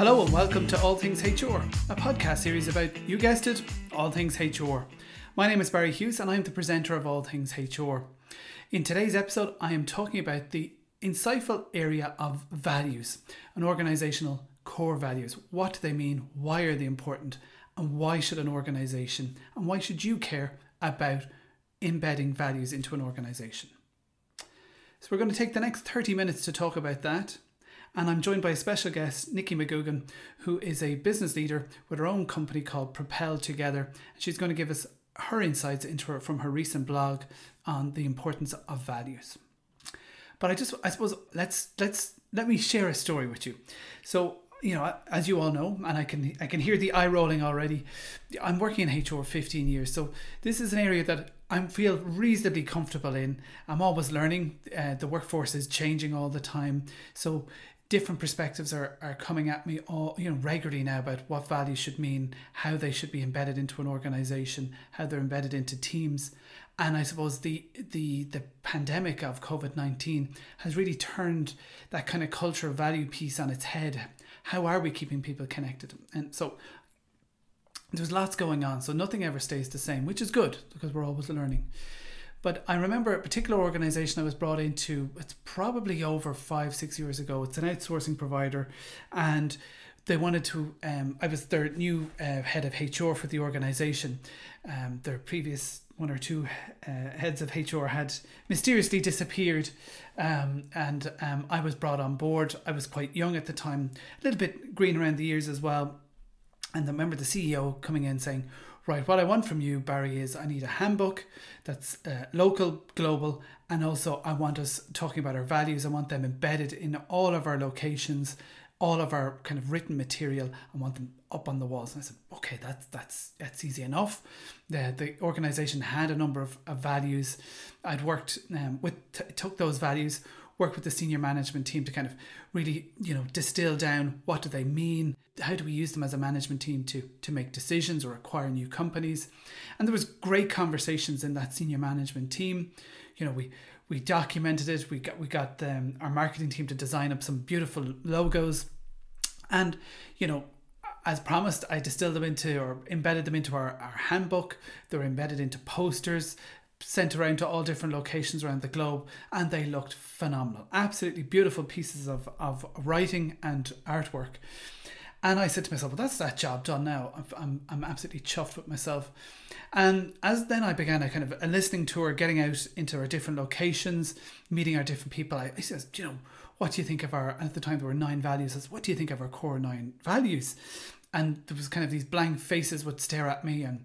[0.00, 1.58] Hello and welcome to All Things HR,
[1.90, 3.62] a podcast series about, you guessed it,
[3.92, 4.86] all things HR.
[5.36, 8.04] My name is Barry Hughes and I'm the presenter of All Things HR.
[8.70, 10.72] In today's episode, I am talking about the
[11.02, 13.18] insightful area of values
[13.54, 15.36] and organizational core values.
[15.50, 16.30] What do they mean?
[16.32, 17.36] Why are they important?
[17.76, 21.24] And why should an organization and why should you care about
[21.82, 23.68] embedding values into an organization?
[24.38, 27.36] So, we're going to take the next 30 minutes to talk about that.
[27.94, 30.08] And I'm joined by a special guest, Nikki McGugan,
[30.40, 33.90] who is a business leader with her own company called Propel Together.
[34.18, 37.22] She's going to give us her insights into her from her recent blog
[37.66, 39.36] on the importance of values.
[40.38, 43.56] But I just, I suppose, let's let's let me share a story with you.
[44.02, 47.06] So you know, as you all know, and I can I can hear the eye
[47.06, 47.84] rolling already.
[48.40, 50.10] I'm working in HR for 15 years, so
[50.42, 53.40] this is an area that I feel reasonably comfortable in.
[53.68, 54.58] I'm always learning.
[54.76, 57.46] Uh, the workforce is changing all the time, so
[57.90, 61.78] different perspectives are, are coming at me all you know regularly now about what values
[61.78, 66.30] should mean, how they should be embedded into an organization, how they're embedded into teams.
[66.78, 71.52] And I suppose the the the pandemic of COVID nineteen has really turned
[71.90, 74.00] that kind of culture of value piece on its head.
[74.44, 75.92] How are we keeping people connected?
[76.14, 76.54] And so
[77.92, 78.80] there's lots going on.
[78.80, 81.66] So nothing ever stays the same, which is good because we're always learning.
[82.42, 86.98] But I remember a particular organization I was brought into, it's probably over five, six
[86.98, 87.42] years ago.
[87.42, 88.68] It's an outsourcing provider.
[89.12, 89.56] And
[90.06, 94.20] they wanted to, um, I was their new uh, head of HR for the organization.
[94.66, 96.46] Um, their previous one or two
[96.86, 98.14] uh, heads of HR had
[98.48, 99.68] mysteriously disappeared.
[100.16, 102.54] Um, and um, I was brought on board.
[102.64, 105.60] I was quite young at the time, a little bit green around the ears as
[105.60, 106.00] well.
[106.74, 108.48] And I remember the CEO coming in saying,
[108.90, 111.24] right, what I want from you, Barry, is I need a handbook
[111.64, 115.86] that's uh, local, global, and also I want us talking about our values.
[115.86, 118.36] I want them embedded in all of our locations,
[118.80, 120.50] all of our kind of written material.
[120.74, 121.94] I want them up on the walls.
[121.94, 124.22] And I said, okay, that's that's that's easy enough.
[124.68, 127.38] The the organization had a number of, of values.
[127.84, 130.20] I'd worked um, with t- took those values
[130.60, 132.14] work with the senior management team to kind of
[132.52, 136.12] really, you know, distill down what do they mean, how do we use them as
[136.12, 139.28] a management team to to make decisions or acquire new companies.
[139.78, 142.70] And there was great conversations in that senior management team.
[143.16, 143.50] You know, we
[143.88, 144.90] we documented it.
[144.90, 148.68] We got we got um, our marketing team to design up some beautiful logos,
[149.50, 149.78] and
[150.18, 150.44] you know
[151.06, 154.58] as promised, I distilled them into or embedded them into our, our handbook.
[154.90, 156.36] They're embedded into posters
[156.80, 161.62] sent around to all different locations around the globe and they looked phenomenal absolutely beautiful
[161.62, 164.36] pieces of, of writing and artwork
[165.22, 167.12] and I said to myself, well, that's that job done now.
[167.14, 169.12] I'm, I'm, I'm absolutely chuffed with myself.
[169.72, 173.06] And as then I began a kind of a listening tour, getting out into our
[173.06, 174.14] different locations,
[174.48, 176.18] meeting our different people, I, I said, you know,
[176.56, 178.70] what do you think of our, at the time there were nine values, I said,
[178.70, 180.56] what do you think of our core nine values?
[181.12, 183.84] And there was kind of these blank faces would stare at me and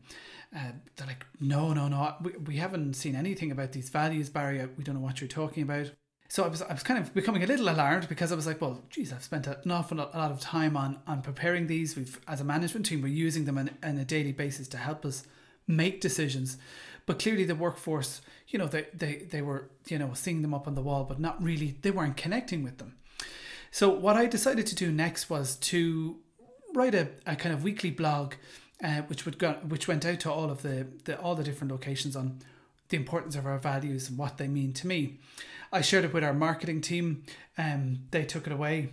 [0.53, 4.65] uh, they're like, no, no, no, we, we haven't seen anything about these values, Barry.
[4.77, 5.91] We don't know what you're talking about.
[6.27, 8.59] So I was, I was kind of becoming a little alarmed because I was like,
[8.59, 11.95] well, geez, I've spent an awful lot, a lot of time on on preparing these.
[11.95, 15.05] We've, as a management team, we're using them on, on a daily basis to help
[15.05, 15.23] us
[15.67, 16.57] make decisions.
[17.05, 20.67] But clearly, the workforce, you know, they, they, they were, you know, seeing them up
[20.67, 22.95] on the wall, but not really, they weren't connecting with them.
[23.69, 26.17] So what I decided to do next was to
[26.73, 28.33] write a, a kind of weekly blog
[28.83, 31.71] uh, which would go, which went out to all of the, the all the different
[31.71, 32.39] locations on
[32.89, 35.19] the importance of our values and what they mean to me.
[35.71, 37.23] I shared it with our marketing team.
[37.57, 38.89] Um, they took it away,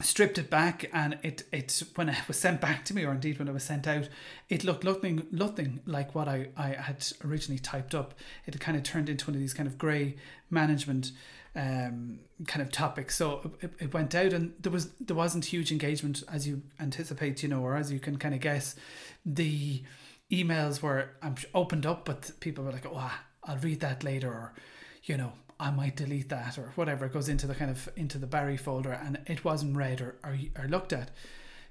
[0.00, 3.38] stripped it back, and it it when it was sent back to me, or indeed
[3.38, 4.08] when it was sent out,
[4.48, 8.14] it looked nothing nothing like what I, I had originally typed up.
[8.46, 10.16] It kind of turned into one of these kind of grey
[10.50, 11.12] management
[11.54, 13.10] um, kind of topic.
[13.10, 17.42] So it, it went out, and there was there wasn't huge engagement as you anticipate,
[17.42, 18.74] you know, or as you can kind of guess.
[19.24, 19.82] The
[20.30, 23.12] emails were um, opened up, but people were like, "Oh,
[23.44, 24.54] I'll read that later," or
[25.04, 27.06] you know, I might delete that, or whatever.
[27.06, 30.16] It goes into the kind of into the Barry folder, and it wasn't read or
[30.24, 31.10] or, or looked at.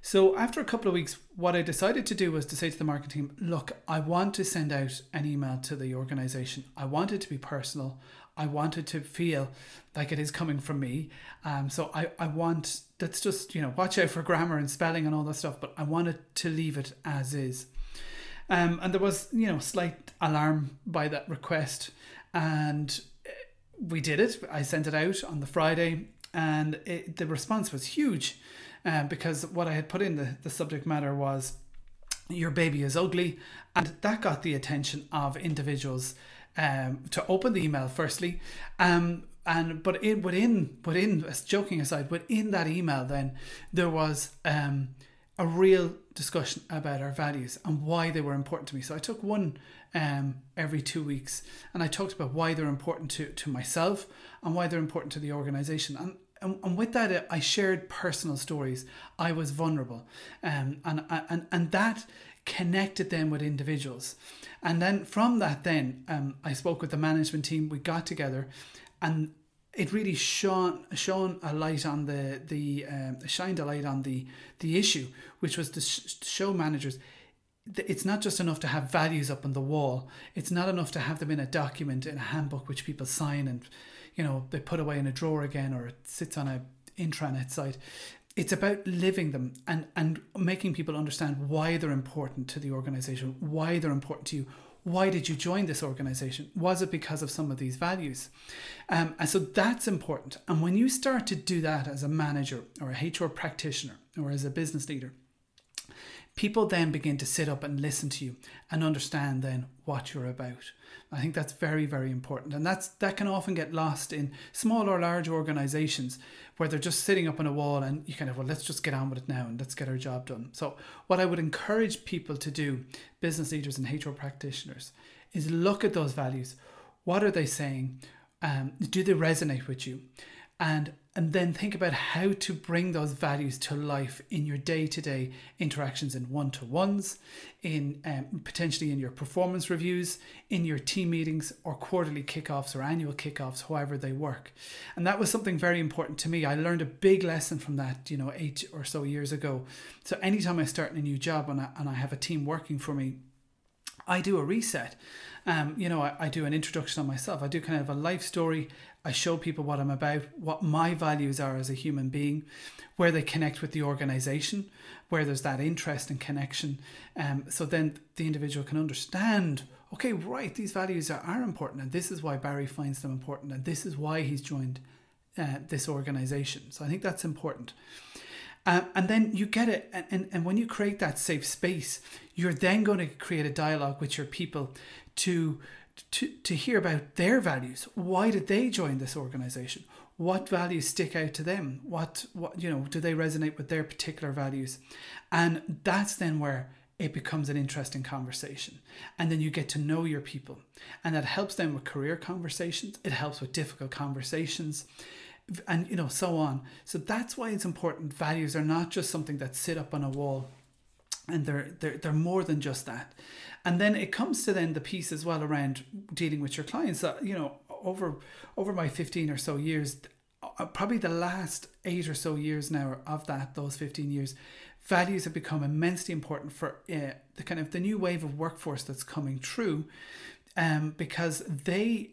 [0.03, 2.77] So after a couple of weeks, what I decided to do was to say to
[2.77, 6.63] the marketing team, look, I want to send out an email to the organization.
[6.75, 7.99] I want it to be personal.
[8.37, 9.49] I want it to feel
[9.95, 11.09] like it is coming from me.
[11.43, 15.05] Um, so I, I want, that's just, you know, watch out for grammar and spelling
[15.05, 17.67] and all that stuff, but I wanted to leave it as is.
[18.49, 21.91] Um, and there was, you know, slight alarm by that request.
[22.33, 22.99] And
[23.79, 24.43] we did it.
[24.51, 28.39] I sent it out on the Friday and it, the response was huge
[28.85, 31.53] um, because what I had put in the, the subject matter was
[32.29, 33.39] your baby is ugly
[33.75, 36.15] and that got the attention of individuals
[36.57, 38.39] um, to open the email firstly
[38.79, 43.33] um, and but in within within joking aside, within that email, then
[43.73, 44.89] there was um,
[45.37, 48.81] a real discussion about our values and why they were important to me.
[48.81, 49.57] So I took one
[49.95, 51.41] um, every two weeks,
[51.73, 54.05] and I talked about why they're important to to myself
[54.43, 55.97] and why they're important to the organization.
[55.97, 58.85] And and, and with that, I shared personal stories.
[59.17, 60.07] I was vulnerable,
[60.43, 62.05] um, and and and that
[62.45, 64.15] connected them with individuals.
[64.63, 67.69] And then from that, then um, I spoke with the management team.
[67.69, 68.49] We got together,
[69.01, 69.33] and
[69.73, 74.27] it really shone shone a light on the the um, shined a light on the
[74.59, 75.07] the issue,
[75.39, 76.99] which was to sh- show managers
[77.77, 80.09] it's not just enough to have values up on the wall.
[80.35, 83.47] It's not enough to have them in a document in a handbook which people sign
[83.47, 83.67] and
[84.15, 86.61] you know they put away in a drawer again or it sits on a
[86.97, 87.77] intranet site.
[88.35, 93.35] It's about living them and and making people understand why they're important to the organization,
[93.39, 94.45] why they're important to you.
[94.83, 96.49] Why did you join this organization?
[96.55, 98.29] Was it because of some of these values?
[98.89, 100.37] Um, and so that's important.
[100.47, 104.31] And when you start to do that as a manager or a HR practitioner or
[104.31, 105.13] as a business leader,
[106.35, 108.35] people then begin to sit up and listen to you
[108.69, 110.71] and understand then what you're about.
[111.11, 112.53] I think that's very, very important.
[112.53, 116.19] And that's that can often get lost in small or large organizations
[116.55, 118.83] where they're just sitting up on a wall and you kind of, well, let's just
[118.83, 120.49] get on with it now and let's get our job done.
[120.53, 122.85] So what I would encourage people to do,
[123.19, 124.93] business leaders and HR practitioners,
[125.33, 126.55] is look at those values.
[127.03, 127.99] What are they saying?
[128.41, 130.01] Um, do they resonate with you?
[130.59, 135.31] And and then think about how to bring those values to life in your day-to-day
[135.59, 137.17] interactions and one-to-ones
[137.63, 140.19] in um, potentially in your performance reviews
[140.49, 144.53] in your team meetings or quarterly kickoffs or annual kickoffs however they work.
[144.95, 146.45] And that was something very important to me.
[146.45, 149.65] I learned a big lesson from that you know eight or so years ago.
[150.05, 152.79] So anytime i start a new job and I, and I have a team working
[152.79, 153.17] for me
[154.07, 154.95] I do a reset.
[155.45, 157.41] Um, you know, I, I, do an introduction on myself.
[157.41, 158.69] I do kind of a life story.
[159.03, 162.43] I show people what I'm about, what my values are as a human being,
[162.95, 164.69] where they connect with the organization,
[165.09, 166.77] where there's that interest and connection.
[167.17, 169.63] Um, so then the individual can understand
[169.93, 173.51] okay, right, these values are, are important, and this is why Barry finds them important,
[173.51, 174.79] and this is why he's joined
[175.37, 176.71] uh, this organization.
[176.71, 177.73] So I think that's important.
[178.65, 181.99] Um, and then you get it, and, and, and when you create that safe space,
[182.35, 184.71] you're then going to create a dialogue with your people
[185.17, 185.59] to
[186.11, 187.87] to, to hear about their values.
[187.95, 189.83] Why did they join this organization?
[190.17, 191.81] What values stick out to them?
[191.83, 194.79] What what you know, do they resonate with their particular values?
[195.31, 198.79] And that's then where it becomes an interesting conversation.
[199.17, 200.59] And then you get to know your people.
[201.03, 202.99] And that helps them with career conversations.
[203.03, 204.85] It helps with difficult conversations
[205.67, 206.61] and you know so on.
[206.85, 208.13] So that's why it's important.
[208.13, 210.49] Values are not just something that sit up on a wall
[211.27, 213.13] and they're they're, they're more than just that.
[213.63, 215.83] And then it comes to then the piece as well around
[216.13, 217.01] dealing with your clients.
[217.01, 218.17] That you know over
[218.57, 219.97] over my 15 or so years
[220.43, 224.35] uh, probably the last eight or so years now of that those 15 years
[224.83, 228.83] values have become immensely important for uh, the kind of the new wave of workforce
[228.83, 229.85] that's coming through
[230.57, 232.11] um, because they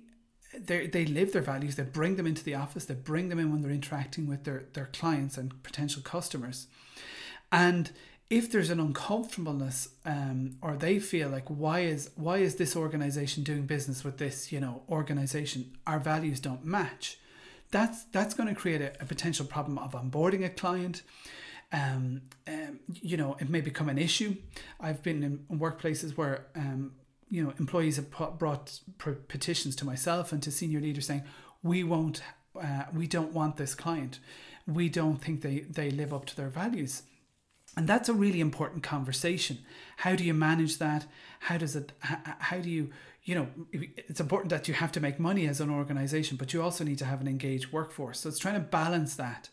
[0.58, 3.50] they they live their values they bring them into the office they bring them in
[3.50, 6.66] when they're interacting with their their clients and potential customers.
[7.50, 7.90] And
[8.30, 13.42] if there's an uncomfortableness um, or they feel like why is why is this organization
[13.42, 15.76] doing business with this you know organization?
[15.86, 17.18] Our values don't match.
[17.70, 21.02] That's that's going to create a, a potential problem of onboarding a client.
[21.72, 24.36] Um, um, you know it may become an issue.
[24.80, 26.92] I've been in workplaces where um,
[27.30, 28.80] you know employees have brought
[29.28, 31.22] petitions to myself and to senior leaders saying
[31.62, 32.22] we won't
[32.60, 34.18] uh, we don't want this client.
[34.66, 37.02] We don't think they they live up to their values.
[37.76, 39.58] And that's a really important conversation.
[39.98, 41.06] How do you manage that?
[41.40, 42.90] How does it how do you
[43.28, 46.62] you know it's important that you have to make money as an organization but you
[46.62, 48.20] also need to have an engaged workforce.
[48.20, 49.50] So it's trying to balance that.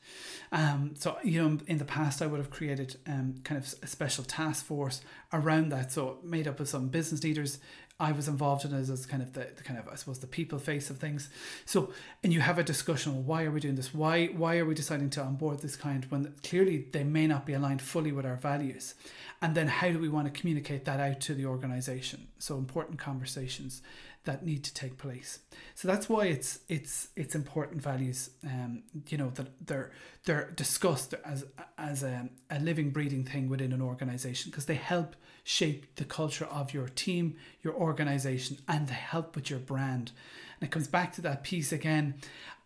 [0.53, 3.87] Um, so you know in the past i would have created um, kind of a
[3.87, 5.01] special task force
[5.33, 5.91] around that.
[5.91, 7.59] So made up of some business leaders
[7.97, 10.27] I was involved in as, as kind of the, the, kind of I suppose the
[10.27, 11.29] people face of things.
[11.65, 13.93] So and you have a discussion on why are we doing this?
[13.93, 17.53] Why why are we deciding to onboard this client when clearly they may not be
[17.53, 18.95] aligned fully with our values?
[19.41, 22.27] And then how do we want to communicate that out to the organization?
[22.37, 23.81] So important conversations
[24.25, 25.39] that need to take place.
[25.75, 28.29] So that's why it's it's it's important values.
[28.43, 29.91] Um, you know that they're
[30.25, 31.45] they're discussed as
[31.77, 36.45] as a, a living breathing thing within an organization because they help shape the culture
[36.45, 40.11] of your team, your organization, and they help with your brand.
[40.59, 42.15] And it comes back to that piece again,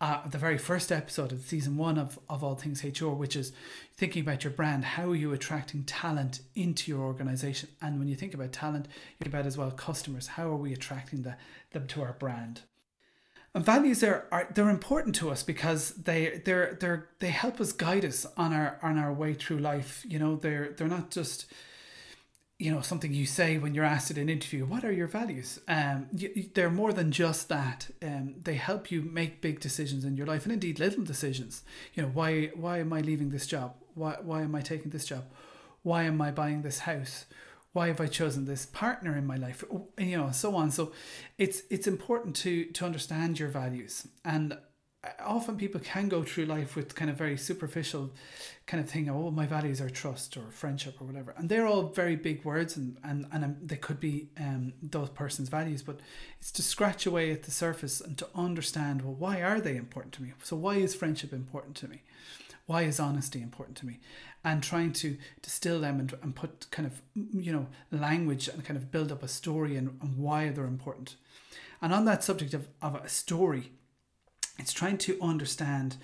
[0.00, 3.52] uh, the very first episode of season one of, of All Things HR, which is
[3.96, 4.84] thinking about your brand.
[4.84, 7.70] How are you attracting talent into your organization?
[7.82, 10.28] And when you think about talent, you think about as well customers.
[10.28, 11.36] How are we attracting the,
[11.72, 12.62] them to our brand?
[13.54, 17.72] And values are, are they're important to us because they they're they're they help us
[17.72, 20.06] guide us on our on our way through life.
[20.08, 21.46] You know, they're they're not just
[22.60, 25.58] you know something you say when you're asked at an interview what are your values
[25.66, 30.16] um you, they're more than just that um they help you make big decisions in
[30.16, 31.62] your life and indeed little decisions
[31.94, 35.06] you know why why am i leaving this job why why am i taking this
[35.06, 35.24] job
[35.82, 37.24] why am i buying this house
[37.72, 39.62] why have I chosen this partner in my life?
[39.96, 40.72] You know, so on.
[40.72, 40.90] So
[41.38, 44.08] it's it's important to to understand your values.
[44.24, 44.58] And
[45.24, 48.10] often people can go through life with kind of very superficial
[48.66, 49.08] kind of thing.
[49.08, 52.76] Oh, my values are trust or friendship or whatever, and they're all very big words,
[52.76, 55.82] and and and um, they could be um, those person's values.
[55.82, 56.00] But
[56.38, 59.02] it's to scratch away at the surface and to understand.
[59.02, 60.32] Well, why are they important to me?
[60.42, 62.02] So why is friendship important to me?
[62.70, 63.98] why is honesty important to me
[64.44, 67.02] and trying to distill them and, and put kind of
[67.34, 71.16] you know language and kind of build up a story and, and why they're important
[71.82, 73.72] and on that subject of, of a story
[74.60, 75.96] it's trying to understand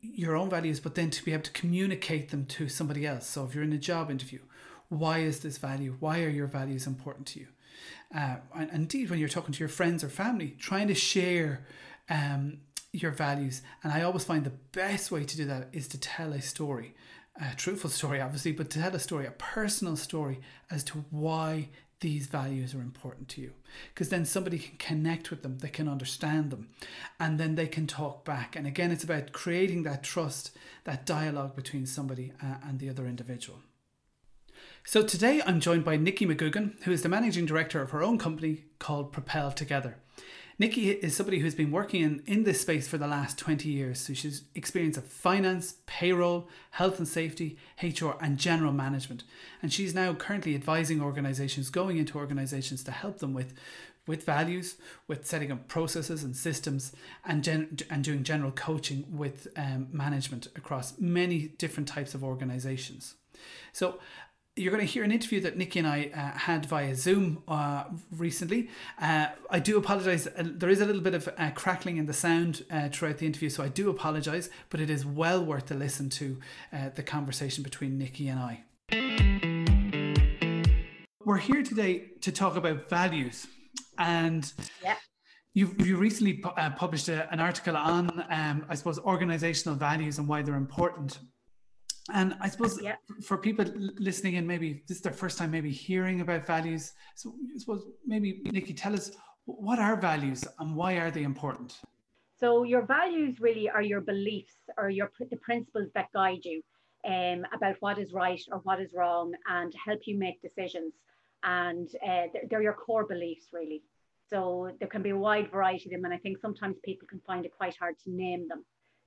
[0.00, 3.26] your own values but then to be able to communicate them to somebody else.
[3.26, 4.40] So if you're in a job interview
[4.92, 5.96] why is this value?
[6.00, 7.46] Why are your values important to you?
[8.14, 11.64] Uh, and indeed when you're talking to your friends or family trying to share
[12.10, 12.58] um,
[12.92, 13.62] your values.
[13.82, 16.94] And I always find the best way to do that is to tell a story,
[17.40, 21.70] a truthful story, obviously, but to tell a story, a personal story as to why
[22.02, 23.52] these values are important to you.
[23.94, 26.68] Because then somebody can connect with them, they can understand them,
[27.18, 28.54] and then they can talk back.
[28.54, 33.06] And again, it's about creating that trust, that dialogue between somebody uh, and the other
[33.06, 33.60] individual.
[34.84, 38.18] So today I'm joined by Nikki McGugan, who is the managing director of her own
[38.18, 39.96] company called Propel Together.
[40.62, 43.98] Nikki is somebody who's been working in, in this space for the last 20 years.
[43.98, 49.24] So she's experience of finance, payroll, health and safety, HR, and general management.
[49.60, 53.54] And she's now currently advising organizations, going into organizations to help them with
[54.06, 54.76] with values,
[55.08, 56.92] with setting up processes and systems,
[57.24, 63.16] and gen- and doing general coaching with um, management across many different types of organizations.
[63.72, 63.98] So
[64.54, 67.84] you're going to hear an interview that Nikki and I uh, had via Zoom uh,
[68.10, 68.68] recently.
[69.00, 70.26] Uh, I do apologize.
[70.26, 73.26] Uh, there is a little bit of uh, crackling in the sound uh, throughout the
[73.26, 76.38] interview, so I do apologize, but it is well worth the listen to
[76.94, 78.64] the conversation between Nikki and I.
[81.24, 83.46] We're here today to talk about values.
[83.98, 84.96] And yeah.
[85.54, 90.26] You've, you recently pu- published a, an article on, um, I suppose, organizational values and
[90.26, 91.18] why they're important.
[92.10, 92.96] And I suppose yeah.
[93.22, 93.64] for people
[93.98, 96.92] listening in, maybe this is their first time maybe hearing about values.
[97.14, 99.12] So I suppose maybe Nikki, tell us
[99.44, 101.80] what are values and why are they important?
[102.38, 106.60] So your values really are your beliefs or your the principles that guide you
[107.06, 110.94] um, about what is right or what is wrong and help you make decisions.
[111.44, 113.82] And uh, they're, they're your core beliefs really.
[114.28, 117.20] So there can be a wide variety of them, and I think sometimes people can
[117.26, 118.64] find it quite hard to name them.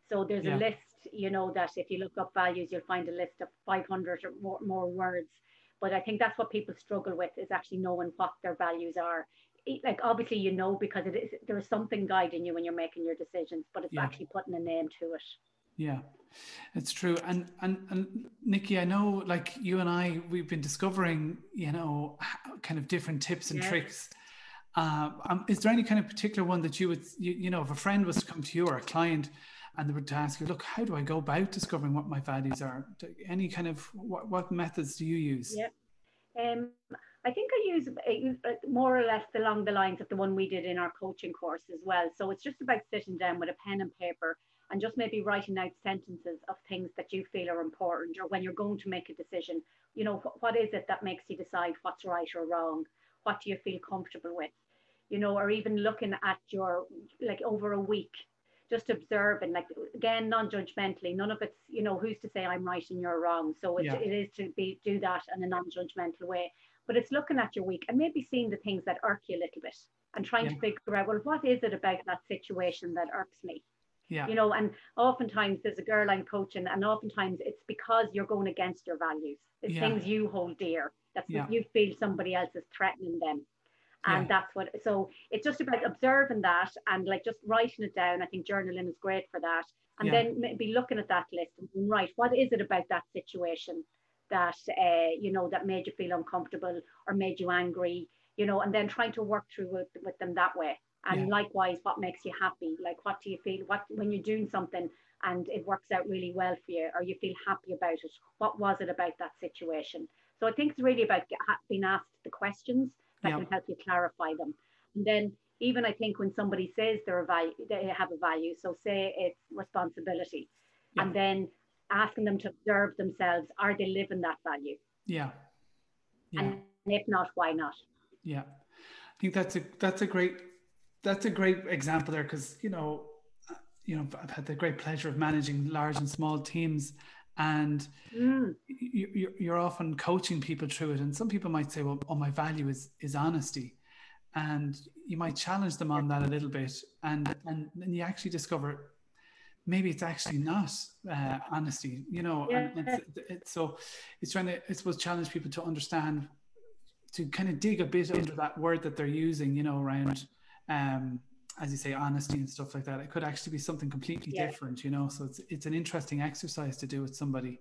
[0.07, 0.55] So there's yeah.
[0.55, 3.47] a list you know that if you look up values, you'll find a list of
[3.65, 5.29] 500 or more, more words.
[5.81, 9.27] But I think that's what people struggle with is actually knowing what their values are.
[9.83, 13.05] Like obviously you know because it is there is something guiding you when you're making
[13.05, 14.03] your decisions, but it's yeah.
[14.03, 15.21] actually putting a name to it.
[15.77, 15.99] Yeah,
[16.75, 17.17] it's true.
[17.25, 18.07] And and and
[18.43, 22.17] Nikki, I know like you and I, we've been discovering, you know,
[22.61, 24.09] kind of different tips and tricks.
[24.75, 27.61] Uh, um, is there any kind of particular one that you would, you, you know,
[27.61, 29.29] if a friend was to come to you or a client
[29.77, 32.61] and they would ask you, look, how do I go about discovering what my values
[32.61, 32.85] are?
[33.27, 35.55] Any kind of what, what methods do you use?
[35.55, 35.67] Yeah.
[36.39, 36.69] Um,
[37.25, 40.47] I think I use uh, more or less along the lines of the one we
[40.47, 42.09] did in our coaching course as well.
[42.15, 44.37] So it's just about sitting down with a pen and paper
[44.69, 48.43] and just maybe writing out sentences of things that you feel are important or when
[48.43, 49.61] you're going to make a decision,
[49.95, 52.83] you know, what is it that makes you decide what's right or wrong?
[53.23, 54.51] What do you feel comfortable with?
[55.09, 56.85] You know, or even looking at your,
[57.25, 58.11] like over a week,
[58.71, 61.15] just observing, like again, non-judgmentally.
[61.15, 63.53] None of it's, you know, who's to say I'm right and you're wrong.
[63.61, 63.95] So it, yeah.
[63.95, 66.51] it is to be do that in a non-judgmental way.
[66.87, 69.41] But it's looking at your week and maybe seeing the things that irk you a
[69.41, 69.75] little bit
[70.15, 70.51] and trying yeah.
[70.51, 73.63] to figure out, well, what is it about that situation that irks me?
[74.07, 74.27] Yeah.
[74.27, 78.47] You know, and oftentimes there's a girl I'm coaching, and oftentimes it's because you're going
[78.47, 79.39] against your values.
[79.63, 79.81] It's yeah.
[79.81, 80.91] things you hold dear.
[81.15, 81.47] That's yeah.
[81.49, 83.45] you feel somebody else is threatening them
[84.05, 84.27] and yeah.
[84.27, 88.21] that's what so it's just about observing that and like just writing it down.
[88.21, 89.63] I think journaling is great for that.
[89.99, 90.23] And yeah.
[90.23, 93.83] then maybe looking at that list and right what is it about that situation
[94.31, 98.07] that uh, you know that made you feel uncomfortable or made you angry?
[98.37, 100.77] You know and then trying to work through with, with them that way.
[101.07, 101.27] And yeah.
[101.27, 102.75] likewise what makes you happy?
[102.83, 104.89] Like what do you feel what when you're doing something
[105.23, 108.59] and it works out really well for you or you feel happy about it what
[108.59, 110.07] was it about that situation?
[110.39, 111.21] So i think it's really about
[111.69, 112.91] being asked the questions
[113.25, 113.37] that yeah.
[113.37, 114.53] can help you clarify them.
[114.95, 118.53] And then even I think when somebody says they're a value, they have a value.
[118.61, 120.49] So say it's responsibility,
[120.95, 121.03] yeah.
[121.03, 121.47] and then
[121.91, 124.77] asking them to observe themselves, are they living that value?
[125.05, 125.29] Yeah.
[126.31, 126.41] yeah.
[126.41, 127.73] And if not, why not?
[128.23, 130.37] Yeah, I think that's a that's a great
[131.03, 133.03] that's a great example there because you know
[133.49, 133.55] uh,
[133.85, 136.93] you know I've had the great pleasure of managing large and small teams
[137.37, 137.87] and
[138.17, 138.55] mm.
[138.67, 142.29] you, you're often coaching people through it and some people might say well oh my
[142.29, 143.75] value is is honesty
[144.35, 144.77] and
[145.07, 146.71] you might challenge them on that a little bit
[147.03, 148.91] and and then you actually discover
[149.67, 150.71] maybe it's actually not
[151.11, 152.69] uh, honesty you know yeah.
[152.75, 153.77] and it's, it's, so
[154.21, 156.27] it's trying to i suppose challenge people to understand
[157.11, 160.25] to kind of dig a bit under that word that they're using you know around
[160.69, 161.19] um
[161.61, 164.45] as you say honesty and stuff like that it could actually be something completely yeah.
[164.45, 167.59] different you know so it's it's an interesting exercise to do with somebody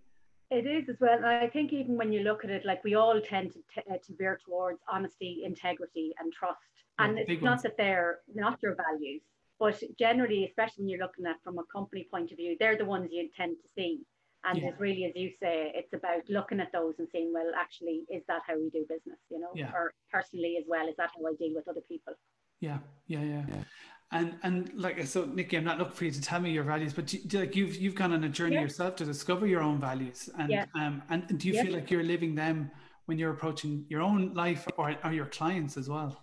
[0.50, 1.16] it is as well.
[1.16, 3.90] And I think even when you look at it, like we all tend to, t-
[3.90, 6.58] uh, to veer towards honesty, integrity, and trust.
[6.98, 9.22] Yeah, and it's not that they're not your values,
[9.58, 12.84] but generally, especially when you're looking at from a company point of view, they're the
[12.84, 14.02] ones you tend to see.
[14.44, 14.68] And yeah.
[14.68, 18.22] it's really, as you say, it's about looking at those and saying, well, actually, is
[18.28, 19.18] that how we do business?
[19.30, 19.72] You know, yeah.
[19.72, 22.12] or personally as well, is that how I deal with other people?
[22.64, 23.44] Yeah, yeah, yeah.
[23.49, 23.64] yeah.
[24.12, 26.64] And and like I so, Nikki, I'm not looking for you to tell me your
[26.73, 28.66] values, but do, do, like you've you've gone on a journey yeah.
[28.66, 30.66] yourself to discover your own values, and yeah.
[30.80, 31.62] um and, and do you yeah.
[31.62, 32.71] feel like you're living them
[33.06, 36.23] when you're approaching your own life or, or your clients as well?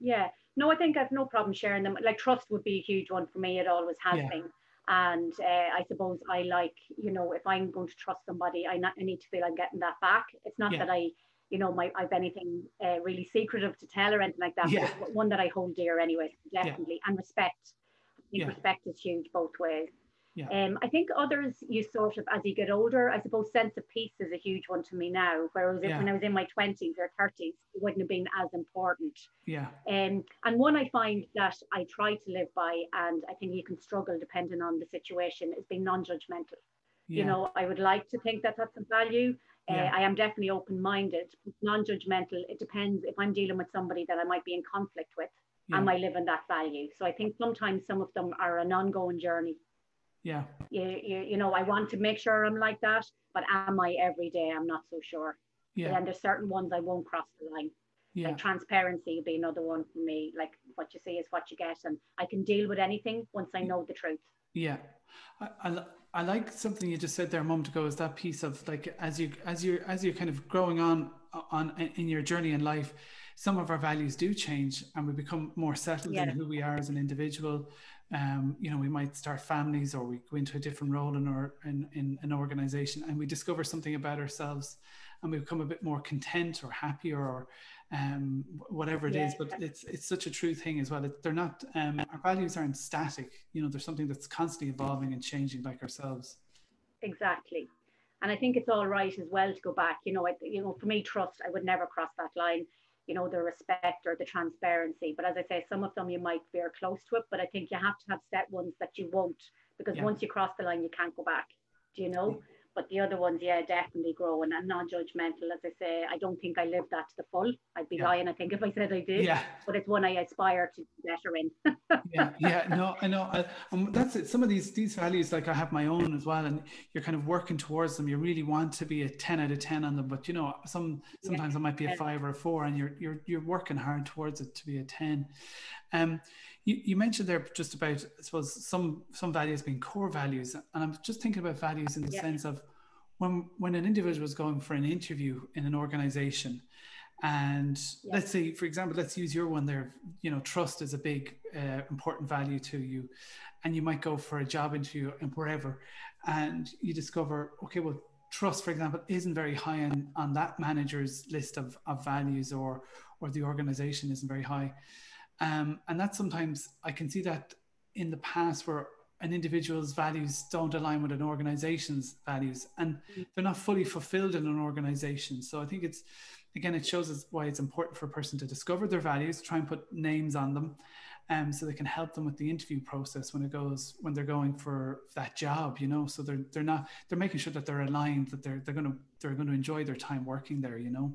[0.00, 0.26] Yeah,
[0.56, 1.96] no, I think I've no problem sharing them.
[2.04, 3.60] Like trust would be a huge one for me.
[3.60, 4.44] It always has been.
[4.88, 8.78] And uh, I suppose I like, you know, if I'm going to trust somebody, I,
[8.78, 10.24] not, I need to feel I'm getting that back.
[10.46, 11.10] It's not that I
[11.50, 14.70] you know, my I've anything uh, really secretive to tell or anything like that.
[14.70, 14.90] Yeah.
[14.98, 17.00] But one that I hold dear anyway, definitely.
[17.02, 17.08] Yeah.
[17.08, 17.72] And respect.
[18.18, 18.48] I think yeah.
[18.48, 19.88] respect is huge both ways.
[20.34, 20.48] Yeah.
[20.52, 23.88] Um, I think others you sort of as you get older, I suppose sense of
[23.88, 25.48] peace is a huge one to me now.
[25.52, 25.98] Whereas yeah.
[25.98, 29.18] when I was in my twenties or thirties, it wouldn't have been as important.
[29.46, 29.66] Yeah.
[29.90, 33.64] Um, and one I find that I try to live by, and I think you
[33.64, 36.60] can struggle depending on the situation, is being non-judgmental.
[37.08, 37.22] Yeah.
[37.22, 39.34] You know, I would like to think that that's a value,
[39.68, 39.90] yeah.
[39.92, 42.42] Uh, I am definitely open minded, non judgmental.
[42.48, 45.28] It depends if I'm dealing with somebody that I might be in conflict with,
[45.68, 45.76] yeah.
[45.76, 46.88] am I living that value?
[46.98, 49.56] So I think sometimes some of them are an ongoing journey.
[50.22, 50.44] Yeah.
[50.70, 53.92] You, you, you know, I want to make sure I'm like that, but am I
[54.00, 54.52] every day?
[54.54, 55.36] I'm not so sure.
[55.74, 55.96] Yeah.
[55.96, 57.70] And there's certain ones I won't cross the line.
[58.14, 58.28] Yeah.
[58.28, 60.32] Like transparency would be another one for me.
[60.36, 63.50] Like what you see is what you get, and I can deal with anything once
[63.54, 64.18] I know the truth.
[64.54, 64.78] Yeah,
[65.40, 68.42] I, I, I like something you just said there a moment ago is that piece
[68.42, 71.10] of like as you as you as you're kind of growing on
[71.50, 72.94] on in your journey in life
[73.34, 76.24] some of our values do change and we become more settled yeah.
[76.24, 77.68] in who we are as an individual
[78.12, 81.28] um, you know we might start families or we go into a different role in
[81.28, 84.78] our in, in an organization and we discover something about ourselves
[85.22, 87.48] and we become a bit more content or happier or
[87.92, 89.28] um, whatever it yeah.
[89.28, 89.34] is.
[89.34, 91.04] But it's it's such a true thing as well.
[91.04, 93.32] It, they're not um, our values aren't static.
[93.52, 96.36] You know, there's something that's constantly evolving and changing, like ourselves.
[97.02, 97.68] Exactly,
[98.22, 99.98] and I think it's all right as well to go back.
[100.04, 102.66] You know, I, you know, for me, trust I would never cross that line.
[103.06, 105.14] You know, the respect or the transparency.
[105.16, 107.24] But as I say, some of them you might veer close to it.
[107.30, 109.42] But I think you have to have set ones that you won't,
[109.78, 110.04] because yeah.
[110.04, 111.46] once you cross the line, you can't go back.
[111.96, 112.30] Do you know?
[112.30, 115.50] Yeah but the other ones, yeah, definitely growing and non-judgmental.
[115.52, 117.52] As I say, I don't think I lived that to the full.
[117.76, 118.04] I'd be yeah.
[118.04, 119.24] lying, I think, if I said I did.
[119.24, 119.42] Yeah.
[119.66, 121.50] But it's one I aspire to be better in.
[122.14, 123.22] yeah, yeah, no, I know.
[123.32, 124.28] I, um, that's it.
[124.28, 126.62] Some of these these values, like I have my own as well, and
[126.94, 128.06] you're kind of working towards them.
[128.06, 130.54] You really want to be a ten out of ten on them, but you know,
[130.64, 131.58] some sometimes yeah.
[131.58, 134.40] it might be a five or a four, and you're you're you're working hard towards
[134.40, 135.26] it to be a ten.
[135.92, 136.20] Um,
[136.68, 140.84] you, you mentioned there just about I suppose some some values being core values, and
[140.84, 142.20] I'm just thinking about values in the yeah.
[142.20, 142.62] sense of
[143.18, 146.62] when when an individual is going for an interview in an organization,
[147.22, 148.14] and yeah.
[148.14, 149.94] let's say for example, let's use your one there.
[150.22, 153.08] You know, trust is a big uh, important value to you,
[153.64, 155.80] and you might go for a job interview and wherever,
[156.26, 158.00] and you discover okay, well
[158.30, 162.82] trust, for example, isn't very high on, on that manager's list of, of values or
[163.20, 164.72] or the organization isn't very high.
[165.40, 167.54] Um, and that sometimes I can see that
[167.94, 168.88] in the past where
[169.20, 173.26] an individual's values don't align with an organization's values and mm.
[173.34, 175.42] they're not fully fulfilled in an organization.
[175.42, 176.04] So I think it's,
[176.54, 179.58] again, it shows us why it's important for a person to discover their values, try
[179.58, 180.76] and put names on them.
[181.30, 184.24] Um, so they can help them with the interview process when it goes when they're
[184.24, 186.06] going for that job, you know.
[186.06, 189.34] So they're they're not they're making sure that they're aligned, that they're they're gonna they're
[189.34, 191.14] gonna enjoy their time working there, you know.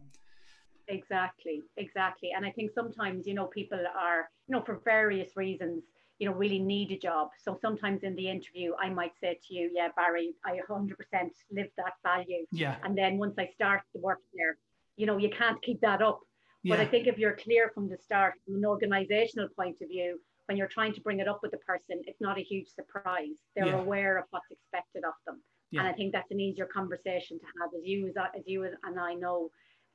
[0.88, 2.30] Exactly, exactly.
[2.36, 5.84] And I think sometimes, you know, people are, you know, for various reasons,
[6.20, 7.30] you know, really need a job.
[7.44, 10.94] So sometimes in the interview, I might say to you, yeah, Barry, I 100%
[11.52, 12.46] live that value.
[12.52, 12.76] Yeah.
[12.84, 14.58] And then once I start the work there,
[14.96, 16.22] you know, you can't keep that up.
[16.64, 16.76] Yeah.
[16.76, 20.20] But I think if you're clear from the start, from an organizational point of view,
[20.46, 23.38] when you're trying to bring it up with the person, it's not a huge surprise.
[23.56, 23.80] They're yeah.
[23.80, 25.42] aware of what's expected of them.
[25.72, 25.82] Yeah.
[25.82, 29.00] And I think that's an easier conversation to have as you as, as you and
[29.00, 29.50] I know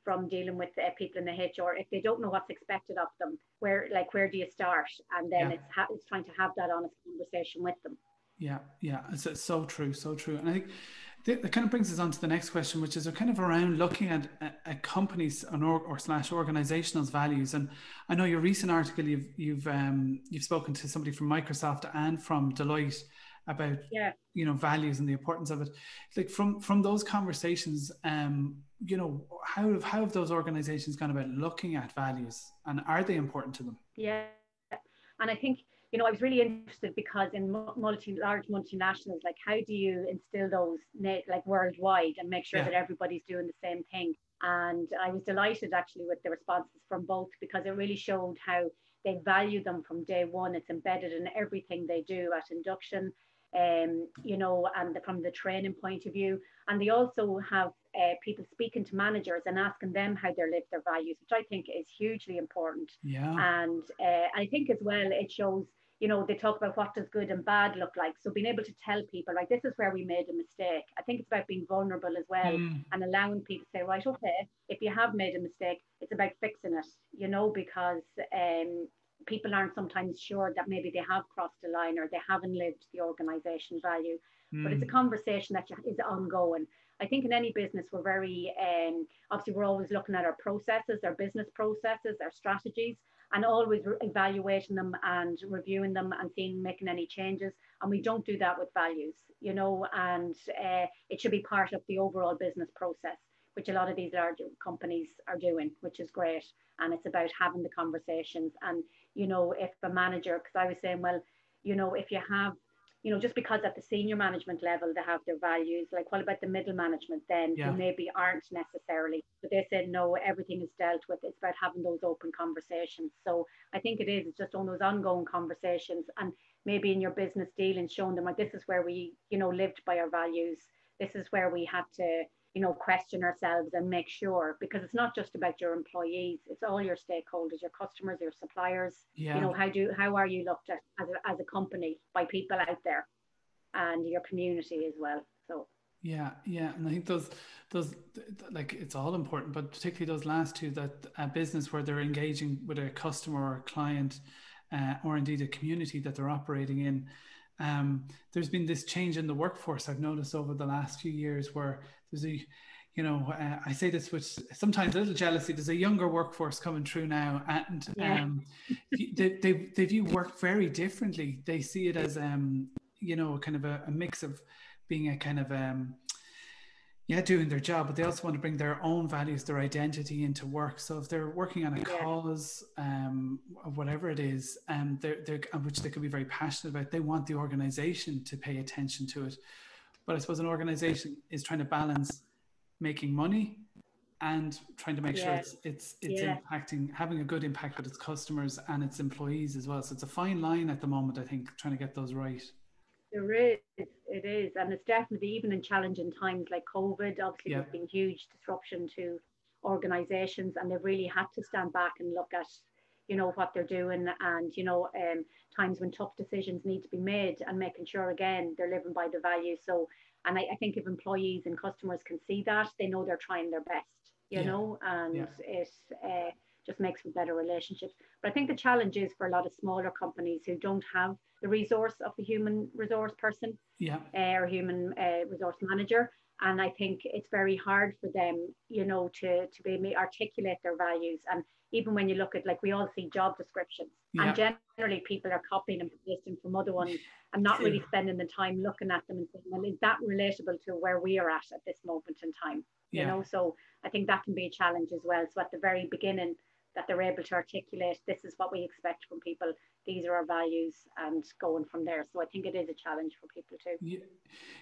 [0.09, 1.75] from dealing with uh, people in the HR.
[1.77, 4.89] If they don't know what's expected of them, where like where do you start?
[5.15, 5.55] And then yeah.
[5.55, 7.95] it's ha- it's trying to have that honest conversation with them.
[8.39, 10.37] Yeah, yeah, it's, it's so true, so true.
[10.37, 10.65] And I think
[11.25, 13.77] that kind of brings us on to the next question, which is kind of around
[13.77, 14.27] looking at
[14.65, 17.53] a, company's or, or slash organizational's values.
[17.53, 17.69] And
[18.07, 22.19] I know your recent article, you've you've um, you've spoken to somebody from Microsoft and
[22.19, 23.03] from Deloitte
[23.47, 24.11] about yeah.
[24.33, 25.69] you know values and the importance of it.
[26.15, 31.11] Like from from those conversations, um, you know how have how have those organizations gone
[31.11, 33.77] about looking at values, and are they important to them?
[33.95, 34.23] Yeah,
[35.19, 35.59] and I think
[35.91, 40.05] you know, I was really interested because in multi large multinationals, like how do you
[40.09, 40.79] instill those
[41.27, 42.65] like worldwide and make sure yeah.
[42.65, 44.13] that everybody's doing the same thing?
[44.41, 48.65] And I was delighted actually with the responses from both because it really showed how
[49.03, 50.53] they value them from day one.
[50.53, 53.11] It's embedded in everything they do at induction,
[53.57, 56.39] um, you know, and the, from the training point of view.
[56.67, 60.63] And they also have uh, people speaking to managers and asking them how they live
[60.71, 62.91] their values, which I think is hugely important.
[63.03, 63.35] Yeah.
[63.63, 65.65] And uh, I think as well, it shows
[65.99, 68.13] you know, they talk about what does good and bad look like.
[68.21, 70.85] So being able to tell people, like, this is where we made a mistake.
[70.97, 72.83] I think it's about being vulnerable as well mm.
[72.91, 76.31] and allowing people to say, right, okay, if you have made a mistake, it's about
[76.39, 78.87] fixing it, you know, because um,
[79.29, 82.85] people aren't sometimes sure that maybe they have crossed a line or they haven't lived
[82.93, 84.17] the organization value.
[84.53, 84.63] Mm.
[84.63, 84.91] But it's a mm.
[84.91, 86.65] conversation that is ongoing.
[87.01, 90.99] I think in any business, we're very, um, obviously, we're always looking at our processes,
[91.05, 92.97] our business processes, our strategies
[93.33, 97.53] and always evaluating them and reviewing them and seeing making any changes.
[97.81, 101.73] And we don't do that with values, you know, and uh, it should be part
[101.73, 103.17] of the overall business process,
[103.55, 106.45] which a lot of these larger companies are doing, which is great.
[106.79, 108.53] And it's about having the conversations.
[108.61, 108.83] And,
[109.15, 111.21] you know, if a manager, because I was saying, well,
[111.63, 112.53] you know, if you have
[113.03, 116.21] you know, just because at the senior management level they have their values, like what
[116.21, 117.71] about the middle management then yeah.
[117.71, 119.23] who maybe aren't necessarily?
[119.41, 121.19] But they said no, everything is dealt with.
[121.23, 123.11] It's about having those open conversations.
[123.25, 124.27] So I think it is.
[124.27, 126.33] It's just on those ongoing conversations and
[126.65, 129.81] maybe in your business dealings showing them like this is where we, you know, lived
[129.85, 130.59] by our values.
[130.99, 134.93] This is where we had to you know, question ourselves and make sure because it's
[134.93, 138.95] not just about your employees, it's all your stakeholders, your customers, your suppliers.
[139.15, 139.35] Yeah.
[139.35, 142.25] You know, how do how are you looked at as a, as a company by
[142.25, 143.07] people out there
[143.73, 145.21] and your community as well.
[145.47, 145.67] So
[146.01, 147.29] yeah, yeah, and I think those
[147.71, 147.93] those
[148.51, 152.59] like it's all important, but particularly those last two that a business where they're engaging
[152.65, 154.19] with a customer or a client,
[154.71, 157.07] uh, or indeed a community that they're operating in.
[157.59, 161.53] Um, there's been this change in the workforce I've noticed over the last few years
[161.53, 162.45] where there's a
[162.95, 165.53] you know, uh, I say this with sometimes a little jealousy.
[165.53, 168.23] There's a younger workforce coming through now, and yeah.
[168.23, 168.41] um,
[168.91, 171.39] they, they they view work very differently.
[171.45, 172.67] They see it as um,
[172.99, 174.41] you know, kind of a, a mix of
[174.89, 175.95] being a kind of um,
[177.09, 180.23] yeah, doing their job, but they also want to bring their own values, their identity
[180.23, 180.79] into work.
[180.79, 181.83] So if they're working on a yeah.
[181.83, 183.39] cause, um,
[183.73, 187.25] whatever it is, um, they're, they're, which they could be very passionate about, they want
[187.25, 189.37] the organization to pay attention to it.
[190.05, 192.21] But I suppose an organization is trying to balance
[192.79, 193.57] making money
[194.21, 196.37] and trying to make sure it's it's it's yeah.
[196.51, 199.81] impacting having a good impact with its customers and its employees as well.
[199.81, 202.43] So it's a fine line at the moment, I think, trying to get those right.
[203.11, 207.19] There is, it is, and it's definitely even in challenging times like COVID.
[207.21, 207.57] Obviously, yeah.
[207.57, 209.17] there's been huge disruption to
[209.63, 212.45] organisations, and they've really had to stand back and look at
[213.09, 216.87] you know what they're doing and you know um, times when tough decisions need to
[216.89, 219.89] be made and making sure again they're living by the values so
[220.25, 223.49] and I, I think if employees and customers can see that they know they're trying
[223.49, 223.87] their best
[224.29, 224.45] you yeah.
[224.45, 225.25] know and yeah.
[225.39, 225.69] it
[226.05, 226.29] uh,
[226.65, 229.53] just makes for better relationships but i think the challenge is for a lot of
[229.59, 233.97] smaller companies who don't have the resource of the human resource person yeah.
[234.17, 238.85] uh, or human uh, resource manager and i think it's very hard for them you
[238.85, 242.71] know to to be articulate their values and even when you look at like we
[242.71, 244.23] all see job descriptions yeah.
[244.23, 246.91] and generally people are copying and pasting from other ones
[247.33, 250.57] and not really spending the time looking at them and saying well is that relatable
[250.65, 253.01] to where we are at at this moment in time Yeah.
[253.01, 255.59] you know so i think that can be a challenge as well so at the
[255.59, 256.35] very beginning
[256.75, 259.51] that they're able to articulate this is what we expect from people
[259.89, 262.05] these are our values and going from there.
[262.11, 263.77] So i think it is a challenge for people too.
[263.81, 264.05] Yeah,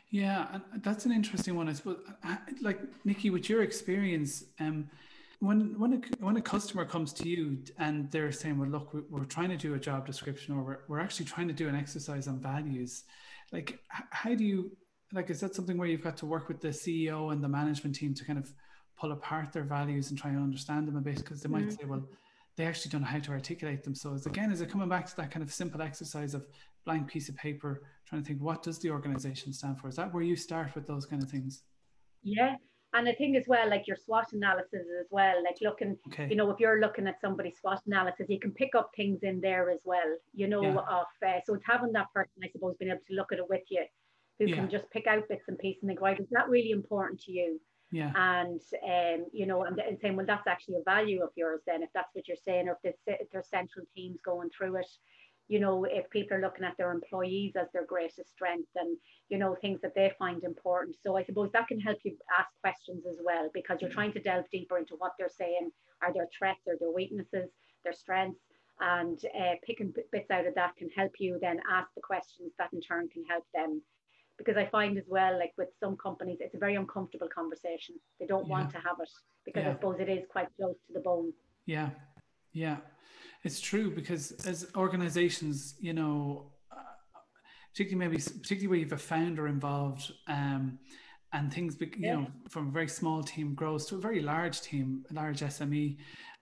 [0.09, 1.99] yeah and that's an interesting one i suppose.
[2.61, 4.89] Like nikki with your experience um
[5.39, 7.41] when when a, when a customer comes to you
[7.77, 11.03] and they're saying well look we're trying to do a job description or we're, we're
[11.05, 13.03] actually trying to do an exercise on values
[13.51, 13.79] like
[14.21, 14.59] how do you
[15.13, 17.93] like is that something where you've got to work with the ceo and the management
[17.99, 18.51] team to kind of
[18.99, 21.17] pull apart their values and try and understand them a bit?
[21.17, 21.81] Because they might mm-hmm.
[21.81, 22.03] say, well,
[22.57, 23.95] they actually don't know how to articulate them.
[23.95, 26.45] So, it's, again, is it coming back to that kind of simple exercise of
[26.85, 29.87] blank piece of paper, trying to think, what does the organization stand for?
[29.87, 31.63] Is that where you start with those kind of things?
[32.23, 32.55] Yeah.
[32.93, 36.27] And I think as well, like your SWOT analysis as well, like looking, okay.
[36.29, 39.41] you know, if you're looking at somebody's SWOT analysis, you can pick up things in
[39.41, 40.77] there as well, you know, yeah.
[40.77, 43.49] of, uh, so it's having that person, I suppose, being able to look at it
[43.49, 43.83] with you,
[44.39, 44.55] who yeah.
[44.55, 47.31] can just pick out bits and pieces and think, right, is that really important to
[47.33, 47.59] you?
[47.91, 48.11] Yeah.
[48.15, 51.83] And um, you know, and, and saying, well, that's actually a value of yours then,
[51.83, 54.89] if that's what you're saying, or if, if there's central teams going through it,
[55.47, 58.97] you know, if people are looking at their employees as their greatest strength and,
[59.29, 60.97] you know, things that they find important.
[61.01, 64.19] So I suppose that can help you ask questions as well, because you're trying to
[64.19, 65.71] delve deeper into what they're saying,
[66.01, 67.49] are their threats, are their weaknesses,
[67.85, 68.41] their strengths,
[68.81, 72.73] and uh, picking bits out of that can help you then ask the questions that
[72.73, 73.81] in turn can help them
[74.37, 77.95] because I find as well, like with some companies, it's a very uncomfortable conversation.
[78.19, 78.51] They don't yeah.
[78.51, 79.09] want to have it
[79.45, 79.71] because yeah.
[79.71, 81.33] I suppose it is quite close to the bone.
[81.65, 81.89] Yeah,
[82.53, 82.77] yeah,
[83.43, 86.75] it's true because as organizations, you know, uh,
[87.73, 90.79] particularly maybe particularly where you have a founder involved, um,
[91.33, 92.13] and things, you yeah.
[92.15, 95.97] know, from a very small team grows to a very large team, a large SME.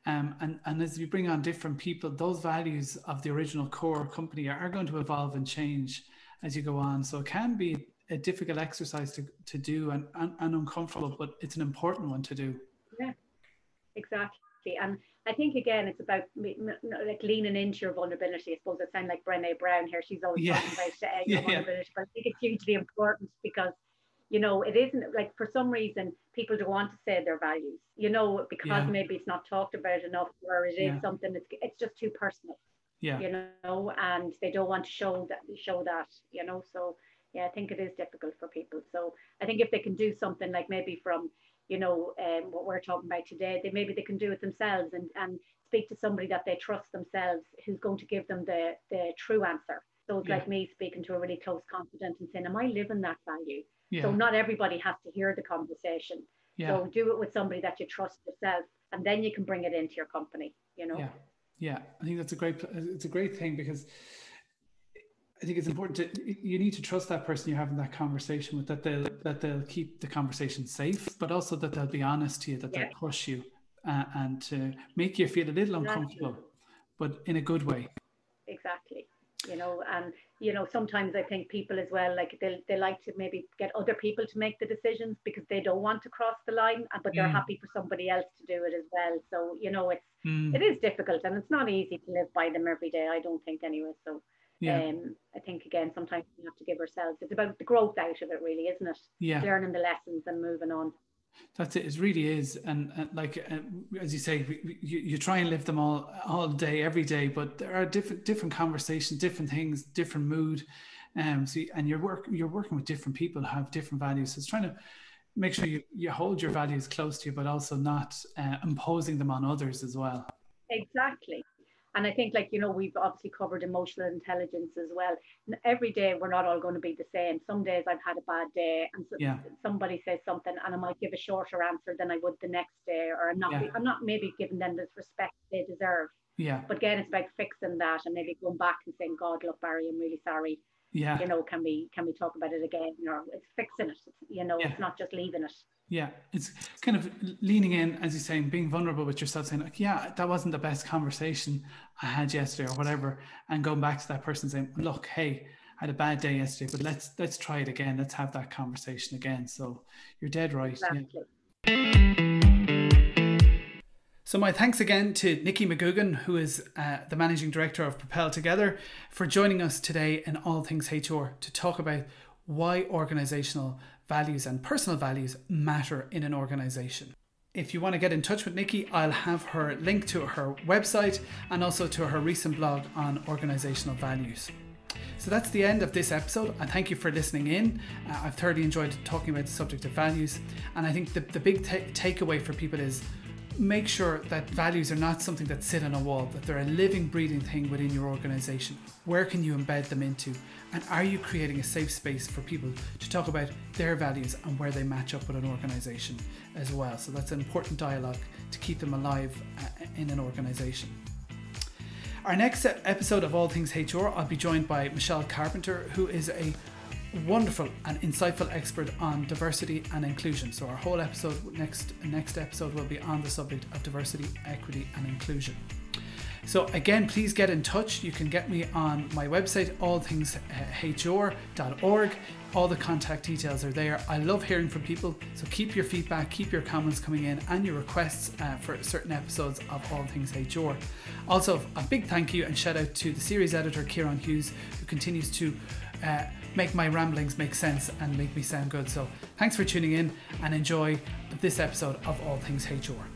[0.07, 4.05] Um, and, and as you bring on different people, those values of the original core
[4.05, 6.03] company are, are going to evolve and change
[6.43, 7.03] as you go on.
[7.03, 11.35] So it can be a difficult exercise to, to do and, and, and uncomfortable, but
[11.41, 12.55] it's an important one to do.
[12.99, 13.13] Yeah,
[13.95, 14.77] exactly.
[14.81, 18.53] And I think again, it's about like leaning into your vulnerability.
[18.53, 20.01] I suppose it sounds like Brené Brown here.
[20.07, 20.55] She's always yeah.
[20.55, 21.45] talking about uh, your yeah.
[21.45, 23.73] vulnerability, but I think it's hugely important because
[24.29, 27.79] you know it isn't like for some reason people don't want to say their values.
[27.95, 28.85] You know because yeah.
[28.85, 32.57] maybe it's not talked about enough, or it is something that's it's just too personal
[33.01, 33.19] yeah.
[33.19, 36.95] you know and they don't want to show that show that you know so
[37.33, 38.81] yeah i think it is difficult for people.
[38.91, 41.29] So i think if they can do something like maybe from
[41.67, 44.93] you know um, what we're talking about today they maybe they can do it themselves
[44.93, 48.73] and and speak to somebody that they trust themselves who's going to give them the
[48.91, 49.81] the true answer.
[50.07, 50.35] So it's yeah.
[50.35, 53.63] like me speaking to a really close confidant and saying am i living that value?
[53.91, 54.03] Yeah.
[54.03, 56.23] so not everybody has to hear the conversation.
[56.57, 56.69] Yeah.
[56.69, 59.73] so do it with somebody that you trust yourself and then you can bring it
[59.73, 60.97] into your company you know
[61.59, 63.85] yeah I think that's a great it's a great thing because
[65.41, 68.57] I think it's important to you need to trust that person you're having that conversation
[68.57, 72.41] with that they'll that they'll keep the conversation safe, but also that they'll be honest
[72.43, 72.85] to you, that yeah.
[72.85, 73.43] they'll push you
[73.87, 76.43] uh, and to make you feel a little uncomfortable, exactly.
[76.97, 77.89] but in a good way.
[78.47, 79.07] Exactly.
[79.49, 83.01] You know, and you know, sometimes I think people as well, like they they like
[83.03, 86.35] to maybe get other people to make the decisions because they don't want to cross
[86.45, 87.31] the line, but they're mm.
[87.31, 89.19] happy for somebody else to do it as well.
[89.31, 90.53] So you know, it's mm.
[90.55, 93.07] it is difficult and it's not easy to live by them every day.
[93.11, 93.93] I don't think anyway.
[94.03, 94.21] So
[94.59, 94.83] yeah.
[94.83, 97.17] um, I think again, sometimes we have to give ourselves.
[97.21, 98.99] It's about the growth out of it, really, isn't it?
[99.19, 100.91] Yeah, learning the lessons and moving on.
[101.57, 101.85] That's it.
[101.85, 103.59] It really is, and, and like uh,
[103.99, 104.45] as you say,
[104.81, 107.27] you, you try and live them all all day, every day.
[107.29, 110.65] But there are different different conversations, different things, different mood.
[111.17, 114.33] Um, so and you're work you're working with different people who have different values.
[114.33, 114.75] So it's trying to
[115.37, 119.17] make sure you, you hold your values close to you, but also not uh, imposing
[119.17, 120.27] them on others as well.
[120.69, 121.43] Exactly.
[121.95, 125.15] And I think, like, you know, we've obviously covered emotional intelligence as well.
[125.63, 127.39] Every day, we're not all going to be the same.
[127.47, 129.37] Some days I've had a bad day, and so yeah.
[129.65, 132.75] somebody says something, and I might give a shorter answer than I would the next
[132.85, 133.69] day, or I'm not, yeah.
[133.73, 136.09] I'm not maybe giving them the respect they deserve.
[136.37, 136.61] Yeah.
[136.67, 139.87] But again, it's about fixing that and maybe going back and saying, God, look, Barry,
[139.87, 140.59] I'm really sorry.
[140.95, 141.19] Yeah.
[141.19, 142.95] You know, can we can we talk about it again?
[142.97, 143.97] You know, it's fixing it.
[144.29, 144.69] You know, yeah.
[144.69, 145.51] it's not just leaving it.
[145.89, 149.77] Yeah, it's kind of leaning in, as you're saying, being vulnerable with yourself, saying like,
[149.77, 151.65] "Yeah, that wasn't the best conversation
[152.01, 155.47] I had yesterday, or whatever," and going back to that person saying, "Look, hey,
[155.81, 157.97] I had a bad day yesterday, but let's let's try it again.
[157.97, 159.83] Let's have that conversation again." So
[160.21, 160.71] you're dead right.
[160.71, 161.07] Exactly.
[161.67, 162.24] Yeah.
[164.27, 168.31] So, my thanks again to Nikki McGugan, who is uh, the managing director of Propel
[168.31, 168.79] Together,
[169.11, 172.05] for joining us today in All Things HR to talk about
[172.47, 177.13] why organizational values and personal values matter in an organization.
[177.53, 180.55] If you want to get in touch with Nikki, I'll have her link to her
[180.65, 181.19] website
[181.51, 184.49] and also to her recent blog on organizational values.
[185.19, 186.55] So that's the end of this episode.
[186.59, 187.79] I thank you for listening in.
[188.09, 190.39] Uh, I've thoroughly enjoyed talking about the subject of values.
[190.75, 193.03] And I think the, the big t- takeaway for people is
[193.59, 196.65] make sure that values are not something that sit on a wall, that they're a
[196.65, 198.77] living, breathing thing within your organization.
[199.05, 200.33] Where can you embed them into?
[200.73, 204.57] And are you creating a safe space for people to talk about their values and
[204.59, 206.17] where they match up with an organization
[206.55, 206.97] as well?
[206.97, 208.17] So that's an important dialogue
[208.51, 210.89] to keep them alive uh, in an organization.
[212.25, 216.29] Our next episode of All Things HR, I'll be joined by Michelle Carpenter, who is
[216.29, 216.53] a
[217.25, 220.51] wonderful and insightful expert on diversity and inclusion.
[220.51, 224.87] So our whole episode next next episode will be on the subject of diversity, equity,
[224.95, 225.55] and inclusion.
[226.45, 228.03] So again, please get in touch.
[228.03, 232.11] You can get me on my website, allthingshr.org.
[232.53, 233.99] All the contact details are there.
[234.07, 237.65] I love hearing from people, so keep your feedback, keep your comments coming in, and
[237.65, 240.73] your requests uh, for certain episodes of All Things HR.
[241.27, 244.85] Also, a big thank you and shout out to the series editor Kieran Hughes, who
[244.85, 245.53] continues to
[246.03, 246.23] uh,
[246.55, 248.89] make my ramblings make sense and make me sound good.
[248.89, 250.11] So, thanks for tuning in
[250.43, 250.99] and enjoy
[251.41, 253.14] this episode of All Things HR.